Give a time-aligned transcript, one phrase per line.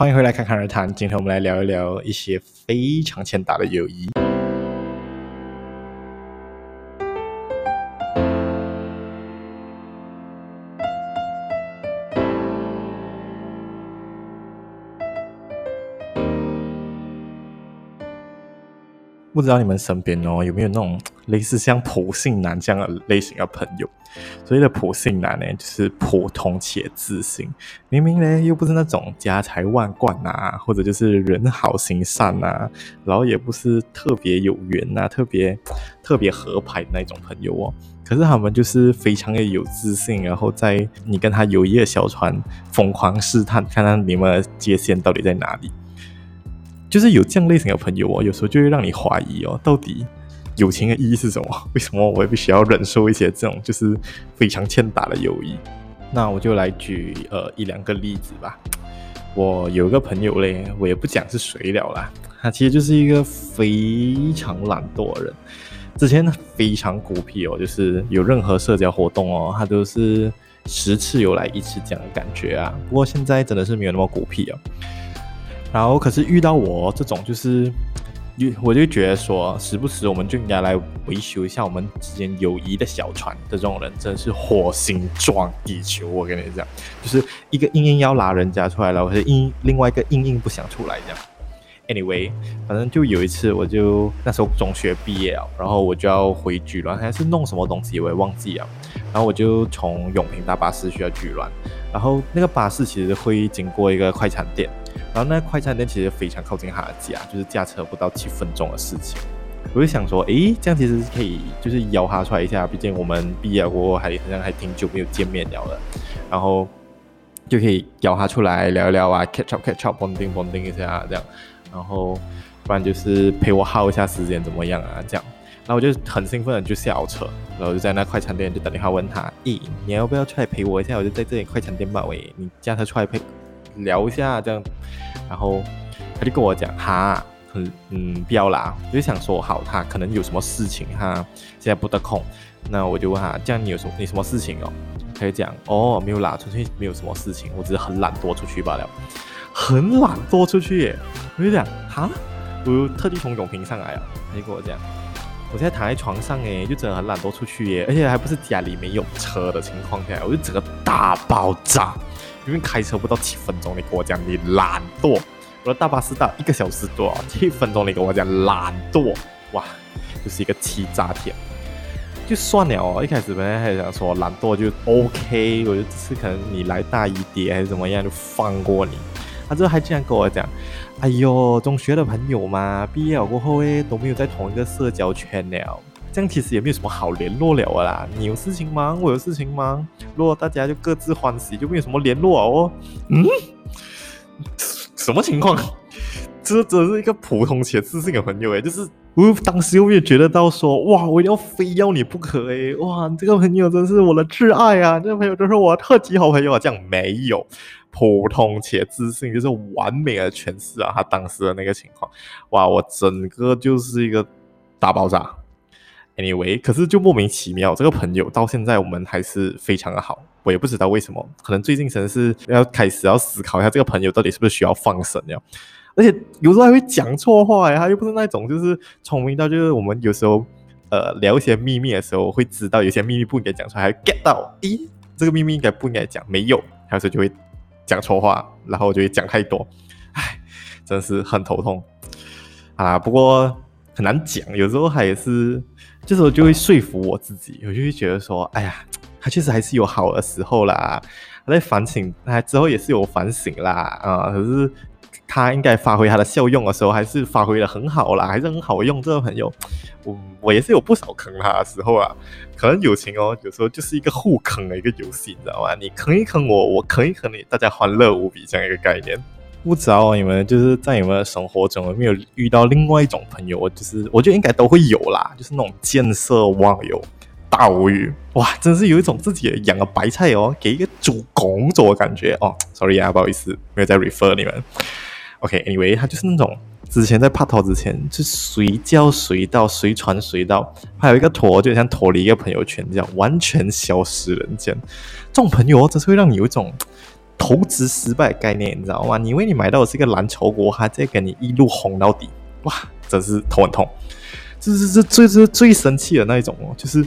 [0.00, 0.88] 欢迎回来，侃侃而谈。
[0.94, 4.08] 今天我们来聊一聊一些非常欠打的友谊。
[19.40, 23.88] 不知道你们身边哦有没有那种 类似像普信男这样的类型的朋友？
[24.44, 27.48] 所谓的普信男呢，就是普通且自信，
[27.88, 32.68] 明明呢又不是那种家财万贯啊，或者就是人好心善啊，
[33.04, 35.56] 然后也不是特别有缘啊，特别
[36.02, 37.72] 特别合拍的那种朋友哦。
[38.04, 42.36] 可是他们就是非常的有自信，然后在你跟他友谊的小船
[42.72, 45.70] 疯狂试探，看看你们的界限到底在哪里。
[46.90, 50.04] 就是有这样类型的朋友哦，有时候就会让你怀疑哦，到底
[50.56, 51.70] 友情的意义是什么？
[51.72, 53.96] 为什么我必须要忍受一些这种就是
[54.34, 55.54] 非常欠打的友谊？
[56.12, 58.58] 那我就来举呃一两个例子吧。
[59.36, 62.10] 我有一个朋友嘞，我也不讲是谁了啦，
[62.42, 65.34] 他其实就是一个非常懒惰的人。
[65.96, 70.32] 之前非常孤僻哦，就是有任何社交活动哦，他都是
[70.66, 72.74] 十次有来一次这样的感觉啊。
[72.88, 74.58] 不过现在真的是没有那么孤僻哦。
[75.72, 77.72] 然后，可是遇到我这种，就是，
[78.62, 80.74] 我就觉得说，时不时我们就应该来
[81.06, 86.08] 维修一下我们之间友谊的小船的这种人，真是火星撞地球。
[86.08, 86.66] 我跟你讲，
[87.02, 91.18] 就是一个硬硬要拉人家出来了，或者硬另外一个硬硬不想出来这样。
[91.88, 92.30] Anyway，
[92.68, 98.68] 反正就有一次，我就那时候中学毕业了，然后我就要回巨銮，还是弄什么东西，我也忘记了。
[99.12, 101.48] 然后我就从永平搭巴士去到巨銮，
[101.92, 104.70] 然后那个巴士其实会经过一个快餐店。
[105.12, 109.20] 然后那快餐店其实非常靠近他的家，就是驾车不到七分钟的事情。
[109.74, 115.78] 我就想说，诶，这样其实是可以，就是邀他出来一下，毕竟我们毕业过后还好像还挺久没有见面了的，
[116.30, 116.66] 然后
[117.48, 121.22] 就可以邀他出来聊一聊啊，catch up catch up，bonding bonding 一下这样，
[121.72, 122.18] 然后
[122.64, 125.04] 不然就是陪我耗一下时间怎么样啊？
[125.06, 125.24] 这样，
[125.66, 130.96] 然后我就很兴奋的就下车，然后就在那快餐店就打电话问他，咦，你要不要出来陪我一下？
[130.96, 133.20] 我就在这里快餐店吧，喂，你驾车出来陪。
[133.84, 134.62] 聊一下这样，
[135.28, 135.62] 然后
[136.18, 141.14] 他就跟我讲，哈，很嗯，不要啦，我就想说好，他可能有什么事情哈，
[141.58, 142.22] 现在不得空，
[142.68, 144.72] 那我就问他，这样你有什么你什么事情哦？
[145.14, 148.88] 他就讲，哦，没有啦，出去没有什么事情，我只是很懒惰出去罢了，
[149.52, 150.96] 很懒惰出去耶，
[151.36, 152.08] 我就讲，哈，
[152.64, 154.02] 我特地从永平上来啊，
[154.32, 154.78] 他就跟我讲，
[155.52, 161.92] 我现在躺在床上诶，就真的很懒惰出去耶，而且还不是家里没有车的情况下，我就整个大爆炸。
[162.46, 165.20] 因为开车不到七分钟，你跟我讲你懒惰，
[165.64, 169.14] 我的大巴士到一个小时多，七分钟你跟我讲懒惰，
[169.52, 169.64] 哇，
[170.24, 171.34] 就是一个欺诈帖，
[172.26, 173.04] 就算了哦。
[173.04, 178.96] 一开始本来还想说懒惰就 OK，我就只是可能你来大一点还是怎么样就放过你，
[179.48, 180.48] 他之后还这样跟我讲，
[181.00, 185.78] 哎呦，中学的朋友嘛，毕业了过后诶都没有在同一个社交圈了。
[186.12, 192.72] 这样其实也没有什么好联络了啊啦，你有事情忙，我有事情忙，如果大家就各自欢喜，就没有什么联络哦。
[193.08, 193.24] 嗯，
[194.96, 195.56] 什么情况？
[196.42, 207.46] 这真是一个普通且自信的朋友诶，就是我当时又没有觉得到说，哇，我要非要你不可诶，哇，这个朋友真是我的挚爱啊，这个朋友真是我特级好朋友啊，这样没有，
[207.92, 212.10] 普通且自信就是完美的诠释啊，他当时的那个情况，
[212.48, 214.26] 哇，我整个就是一个
[214.80, 215.30] 大爆炸。
[216.20, 225.42] Anyway，可是就莫名其妙，这个朋友到现在我们还是非常的好，我也不知道为什么，可能最近真的是要开始要思考一下这个朋友到底是不是需要放生了，
[225.96, 230.44] 而且有时候还会讲错话呀，他又不是那种就是聪明到就是我们有时候
[230.90, 234.78] 呃聊一些秘密的时候会知道有些秘密不应该讲出来，还 get 到，咦，
[235.16, 237.32] 这个秘密应该不应该讲，没有，还有时候就会
[237.86, 239.66] 讲错话，然后就会讲太多，
[240.12, 240.38] 唉，
[240.84, 241.82] 真是很头痛。
[242.76, 243.56] 啊，不过
[243.94, 245.62] 很难讲，有时候还是。
[246.06, 248.84] 这时候就会说服我自己，我就会觉得说，哎呀，
[249.20, 251.00] 他确实还是有好的时候啦。
[251.46, 254.70] 他在反省，他之后也是有反省啦，啊、可是
[255.26, 259.00] 他应该发挥他的效用的时候，还是发挥得很好啦，还是很好用。
[259.00, 259.52] 这个朋友，
[260.04, 262.14] 我我也是有不少坑他的时候啊。
[262.56, 265.74] 可能友情哦，有时候就是一个互坑的一个游戏，你知道吗？
[265.80, 269.18] 你坑一坑我，我坑一坑你，大家欢乐无比这样一个概念。
[269.62, 273.68] 不知道你们就是在你们的生活中有没有遇到另外一种朋友？
[273.70, 277.00] 就是我觉得应该都会有啦，就是那种见色忘友、
[277.50, 282.56] 大无语，哇，真是有一种自己养个白菜哦，给一个猪拱走的感觉哦。
[282.72, 284.64] Sorry 啊，不好意思，没有在 refer 你们。
[285.40, 286.56] OK，Anyway，、他就是那种
[286.88, 294.74] 之前在拍拖之前就随叫随到、随传随到，还有一个拖就像脱离一个朋友圈这样完全消失人间。
[295.32, 296.72] 这种朋友哦，真是会让你有一种。
[297.40, 299.16] 投资失败概念，你知道吗？
[299.16, 302.28] 你以为你买到的是一个蓝筹股，还在跟你一路红到底，
[302.64, 302.74] 哇，
[303.08, 303.88] 真是头很痛。
[304.60, 307.02] 这是这最最最生气的那一种哦，就是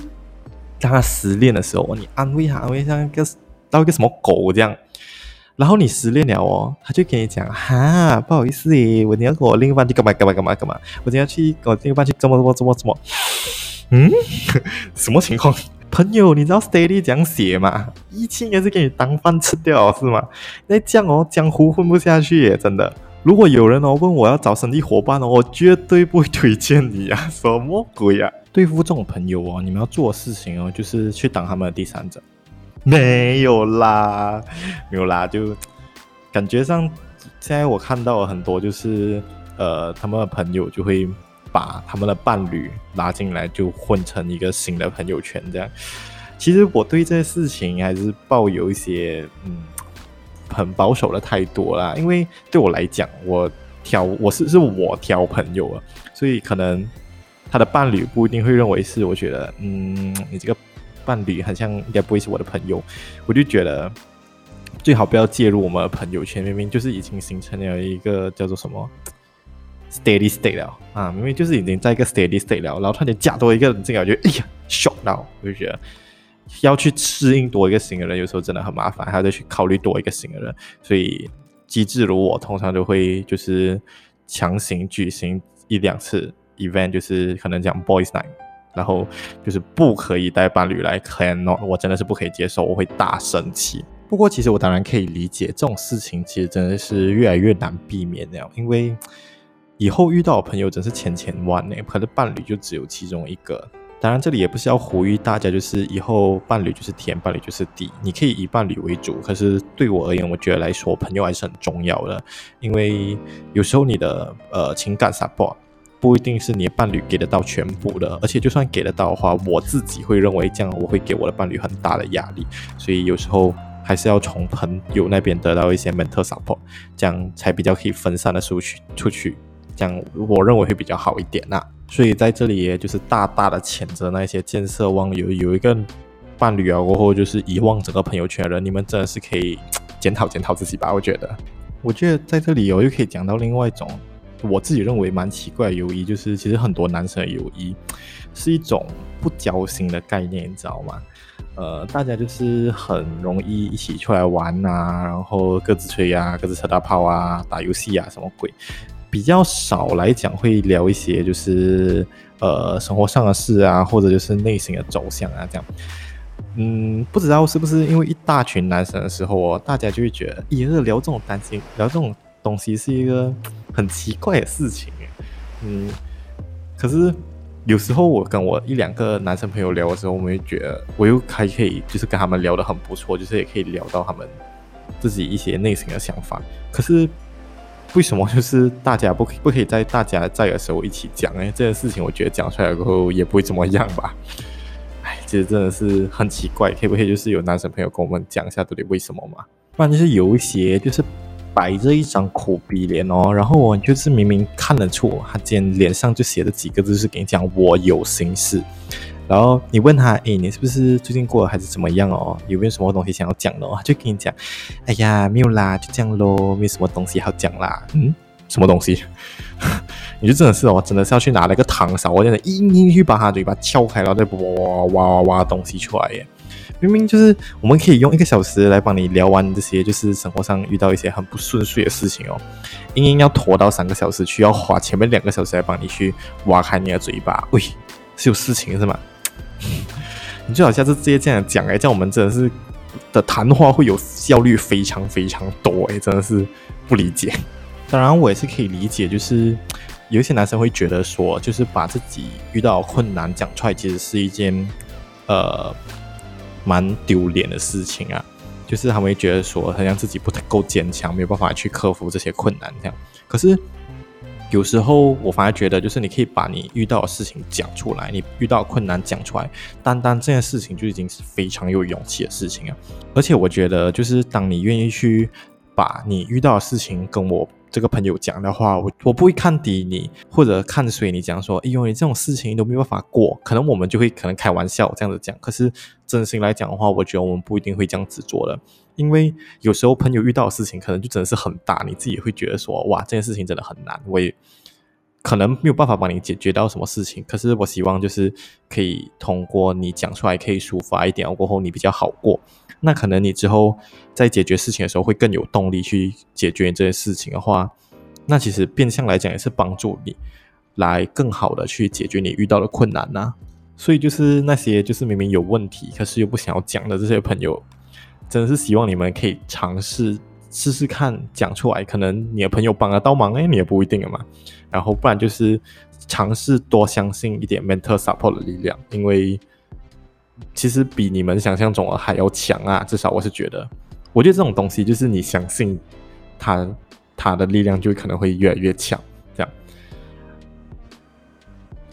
[0.79, 3.23] 当他失恋的时候，你安慰他，安慰像一个
[3.69, 4.75] 到一个什么狗这样。
[5.55, 12.97] 然后你失恋了哦，他就跟你讲哈，不好意思诶，我你要跟我另一半去干嘛干嘛干嘛干嘛，我今天要去跟我另一半去怎么怎么怎么怎么，
[13.91, 14.09] 嗯，
[14.95, 15.53] 什么情况？
[15.93, 17.93] 朋友，你知道 Steady 这样写吗？
[18.09, 20.27] 疫情也是给你当饭吃掉是吗？
[20.65, 22.91] 那这样哦，江湖混不下去耶，真的。
[23.21, 28.27] 如果有人哦问我要找生意伙伴哦，我绝对不会推荐你啊， 什么鬼啊？
[28.51, 32.19] 对付这种朋友哦，你们要做的事情哦，就是去当他们的第三者。
[32.83, 34.41] 没有啦，
[34.89, 35.55] 没有啦，就
[36.31, 36.89] 感觉上，
[37.39, 39.21] 现在我看到了很多，就是
[39.57, 41.07] 呃，他们的朋友就会
[41.53, 45.69] 把他们的伴侣拉进来，就混成一个新的朋友圈这样。
[46.37, 49.63] 其实我对这事情还是抱有一些嗯
[50.49, 53.49] 很保守的态度啦，因为对我来讲，我
[53.83, 55.83] 挑我是是我挑朋友啊，
[56.13, 56.85] 所以可能
[57.49, 60.57] 他的伴侣不一定会认为是，我觉得嗯，你这个。
[61.05, 62.81] 伴侣很像应该不会是我的朋友，
[63.25, 63.91] 我就觉得
[64.81, 66.41] 最好不要介入我们的朋友圈。
[66.41, 68.89] 明明就是已经形成了一个叫做什么
[69.91, 75.79] steady state 了啊，明明就是已经在一个 steady state 了，然后突然间加多一个人进来我，就哎呀 shock 到，我就觉得
[76.61, 80.55] 要去适应多一个新的人，有时候真的很麻烦，还要再去考虑多一个新的人。
[80.81, 81.29] 所以
[81.67, 83.81] 机智如我，通常都会就是
[84.27, 88.25] 强行举行一两次 event，就是可能讲 boys night。
[88.75, 89.05] 然后
[89.45, 93.85] 就是不可以带伴侣来看哦，我真的是不可以接受，我会大生气。
[94.09, 98.97] 不过其实我当然可以理解这种事情，其实真的是越来越难避免那样，因为
[99.77, 103.67] 以后遇到的朋友真是千千万呢，可是伴侣就只有其中一个。
[103.99, 109.15] 当然这里也不是要呼吁大家，就是以后伴侣就是天，伴侣就是地，你可以以伴侣为主。
[109.21, 112.23] 可是对我而言，我觉得来说，朋友还是很重要的，
[112.59, 113.17] 因为
[113.53, 115.55] 有时候你的呃情感 support。
[116.01, 122.45] 不一定是你的伴侣给得到全部的，而且就算给得到的话，我自己会认为这样我会给我的伴侣很大的压力，
[122.77, 123.55] 所以有时候
[123.85, 126.57] 还是要从朋友那边得到一些 mental support，
[126.97, 129.37] 这样才比较可以分散的出去出去，
[129.75, 135.77] 这样我认为会比较好一点呐、所以在这里也就是大大的谴责那些见色忘友，有一个
[136.37, 139.57] 伴侣啊，过后就是遗忘整个朋友圈的人，你们真的是可以
[139.99, 140.93] 检讨检讨自己吧。
[140.93, 141.35] 我觉得，
[141.81, 143.87] 我觉得在这里我又可以讲到另外一种。
[144.49, 147.73] 我自己认为蛮奇怪的友谊，就是其实很多男生的友谊
[148.33, 148.85] 是一种
[149.21, 151.01] 不交心的概念，你知道吗？
[151.55, 158.53] 呃，大家就是很容易一起出来玩啊，然后各自吹啊，各自扯大炮啊，打游戏啊，什么鬼，
[159.13, 162.03] 比较少来讲会聊一些就是
[162.39, 165.65] 呃生活上的事啊，或者就是内心的走向啊，这样。
[166.55, 172.11] 嗯，不知道是不是因为一大群男生的时候哦，大家就会觉得，也是，聊这种担心，聊这种。
[172.41, 173.33] 东西是一个
[173.73, 174.91] 很奇怪的事情，
[175.63, 175.87] 嗯，
[176.75, 177.15] 可是
[177.63, 184.27] 有时候我跟我一两个男生朋友聊的时候，我们会觉得我又还可以，就是跟他们聊得很不错，就是也可以聊到他们
[184.99, 186.41] 自己一些内心的想法。
[186.69, 187.07] 可是
[187.95, 191.43] 为什么就是大家不可以不可以在大家在的时候一起讲呢？
[191.55, 194.15] 这件事情我觉得讲出来过后也不会怎么样吧？
[195.03, 199.43] 哎，其实真的是很奇怪，可不可以就是有男生朋友跟我们讲一下到底为什么嘛？
[199.75, 201.03] 不然就是有一些就是。
[201.55, 208.59] 摆着一张苦逼脸哦，然后我就是明明看得出他今天脸上就写了几个字，是跟你讲我有心事。
[209.33, 212.37] 然后你问他，诶，你是不是最近过得还是怎么样哦？
[212.47, 213.79] 有没有什么东西想要讲的哦？
[213.83, 214.31] 就跟你讲，
[214.85, 217.81] 哎呀，没有啦，就这样咯，没有什么东西好讲啦。
[217.93, 218.13] 嗯，
[218.47, 219.03] 什么东西？
[220.21, 224.39] 你就真的是哦，真的是要去拿那个糖勺，我真的硬硬去把他嘴巴撬开，然后再哇
[224.83, 226.27] 哇哇哇东西出来耶。
[226.79, 232.39] 明明就是我们可以用一个小时来帮你聊完这些，就是生活上遇到一些很不顺遂的事情哦，
[232.93, 236.13] 硬硬要拖到三个小时去，要花前面两个小时来帮你去
[236.45, 237.59] 挖开你的嘴巴，喂，
[238.15, 238.99] 是有事情是吗？
[240.47, 242.49] 你最好下次直接这样讲哎，这样我们真的是
[243.11, 246.45] 的谈话会有效率非常非常多哎，真的是
[246.87, 247.33] 不理解。
[247.89, 249.57] 当然我也是可以理解，就是
[250.09, 254.67] 有一些男生会觉得说，就是把自己遇到困难讲出来，其实是一件
[255.27, 255.75] 呃。
[256.65, 258.23] 蛮丢脸的事情啊，
[258.65, 262.95] 就是他们会觉得说，好像自己不太够坚强，没有办法去克服这些困难这样。
[263.27, 263.59] 可是
[264.51, 269.49] 有时候我反而觉得，就是你可以把你遇到的事情讲出来，你遇到困难讲出来，
[269.81, 272.77] 单单这件事情就已经是非常有勇气的事情啊。
[273.15, 275.27] 而且我觉得，就是当你愿意去
[275.75, 285.35] 把你遇到的事情跟我这个朋友讲的话，我我不会看低你或者看水你，讲说，哎呦，你这种事情都没办法过，可能我们就会可能开玩笑这样子讲。
[285.39, 285.71] 可是
[286.05, 288.59] 真心来讲的话，我觉得我们不一定会这样子做的，
[288.95, 294.33] 因为有时候朋友遇到的事情可能就真的是很大，你自己会觉得说，哇，这件事情真的很难，我也。
[295.23, 298.31] 可能没有办法帮你解决到什么事情，可是我希望就是
[298.69, 302.37] 可以通过你讲出来，可以抒发一点，过后你比较好过。
[302.81, 303.75] 那可能你之后
[304.13, 307.71] 在解决事情的时候会更有动力去解决这些事情的话，
[308.25, 310.13] 那其实变相来讲也是帮助你
[310.75, 313.33] 来更好的去解决你遇到的困难呐、啊。
[313.77, 317.63] 所以就是那些就是明明有问题，可是又不想要讲的这些朋友，
[318.29, 320.19] 真的是希望你们可以尝试。
[320.53, 324.23] 试试看讲出来，可能你的朋友帮得到忙，哎，你也不一定了嘛。
[324.69, 325.59] 然后不然就是
[326.07, 329.39] 尝试多相信一点 mental support 的力量，因为
[330.53, 332.83] 其实比你们想象中的还要强啊。
[332.83, 333.67] 至少我是觉得，
[334.13, 335.79] 我觉得这种东西就是你相信
[336.37, 336.67] 他，
[337.17, 338.99] 他的力量就可能会越来越强。
[339.35, 339.51] 这样，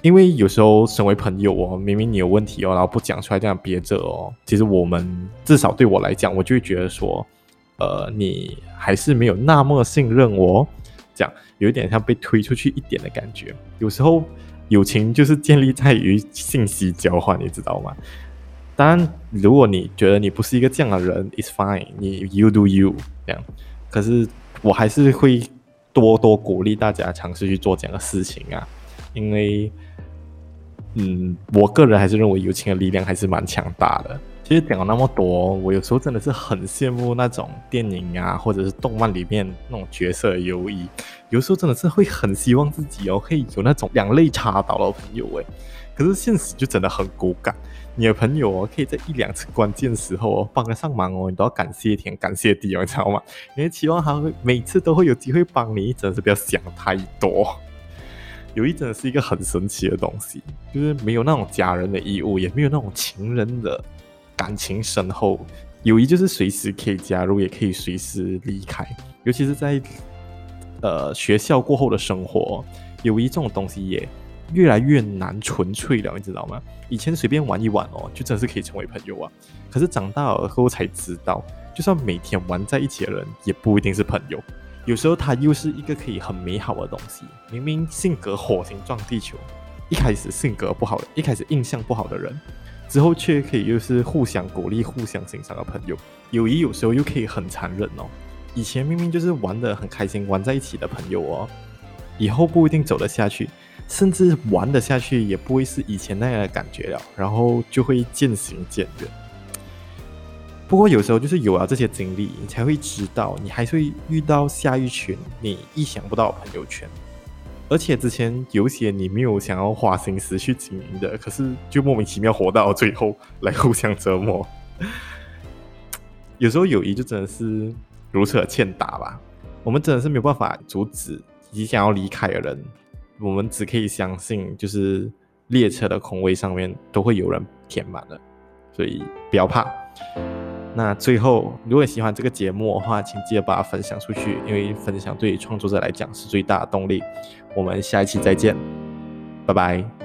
[0.02, 7.26] 因为有时候身为朋友哦，明明你有问题哦，然后不讲出来，这样憋着哦，其实我们至少对我来讲，我就会觉得说。
[7.80, 10.66] 呃，你还是没有那么信任我，
[11.14, 13.54] 这样有一点像被推出去一点的感觉。
[13.78, 14.22] 有时候
[14.68, 17.96] 友情就是建立在于信息交换，你知道吗？
[18.76, 22.94] 当然，如果你觉得你不是一个这样的人，it's fine，你 you do you
[23.26, 23.42] 这样。
[23.90, 24.26] 可是
[24.62, 25.42] 我还是会
[25.92, 28.66] 多多鼓励大家尝试去做这样的事情啊，
[29.12, 29.70] 因为，
[30.94, 34.20] 嗯，我个人还是认为友情的力量还是蛮强大的。
[34.50, 40.88] 其实讲了那么多，我有时候真的是很羡慕那种电影啊，或者是动漫里面那种角色的友谊。
[41.28, 45.46] 有时候真的是会很希望自己哦，可以有那种两肋插刀的朋友诶。
[45.94, 47.54] 可是现实就真的很骨感，
[47.94, 53.22] 你的朋友哦，可以在一两次关键时候哦帮得上忙哦，你都要感谢天感谢地哦，你知道吗？
[53.54, 57.56] 你期望他会每次都会有机会帮你，真的是不要想太多。
[58.54, 60.42] 友谊真的是一个很神奇的东西，
[60.74, 63.80] 就是没有那种家人的义务，也没有那种情人的。
[64.40, 65.38] 感情深厚，
[65.82, 68.86] 友谊就是随时可以加入，也可以随时离开。
[69.24, 69.78] 尤其是在
[70.80, 72.64] 呃学校过后的生活，
[73.02, 74.08] 友谊这种东西也
[74.54, 76.58] 越来越难纯粹了，你知道吗？
[76.88, 79.30] 以前随便玩一玩哦，就真的是可以成为朋友啊。
[79.70, 81.44] 可是长大了后才知道，
[81.76, 84.42] 就算每天玩在一起的人，也不一定是朋友。
[84.86, 87.26] 有时候他又是一个可以很美好的东西。
[87.52, 89.36] 明明性格火星撞地球，
[89.90, 92.34] 一开始性格不好，一开始印象不好的人。
[92.90, 95.96] 之后却可以又是互相鼓励、互相欣赏的朋友，
[96.32, 98.04] 友谊有时候又可以很残忍哦。
[98.52, 101.48] 以前明明就是玩得很开心、玩在一起的朋友哦，
[102.18, 103.48] 以后不一定走得下去，
[103.86, 109.08] 甚至玩得下去也不会是以前那样的感觉了，然后就会渐行渐远。
[110.66, 116.88] 不过有时候就是有了这些经历，你才会知道，你还会遇到下一群你意想不到的朋友圈。
[117.70, 124.44] 而且之前有些你没有想要花心思去经营的，可是就莫名其妙活到最后来互相折磨。
[126.38, 127.72] 有时候友谊就真的是
[128.10, 129.20] 如此的欠打吧。
[129.62, 131.22] 我们真的是没有办法阻止
[131.52, 132.64] 即将要离开的人，
[133.20, 135.08] 我们只可以相信，就是
[135.46, 138.20] 列车的空位上面都会有人填满了，
[138.72, 139.00] 所以
[139.30, 139.64] 不要怕。
[140.74, 147.02] 那最后，如果喜欢这个节目的话，请记得把它分享出去，因为分享对于创作者来讲是最大的动力。
[147.56, 148.56] 我们下一期再见，
[149.46, 149.99] 拜拜。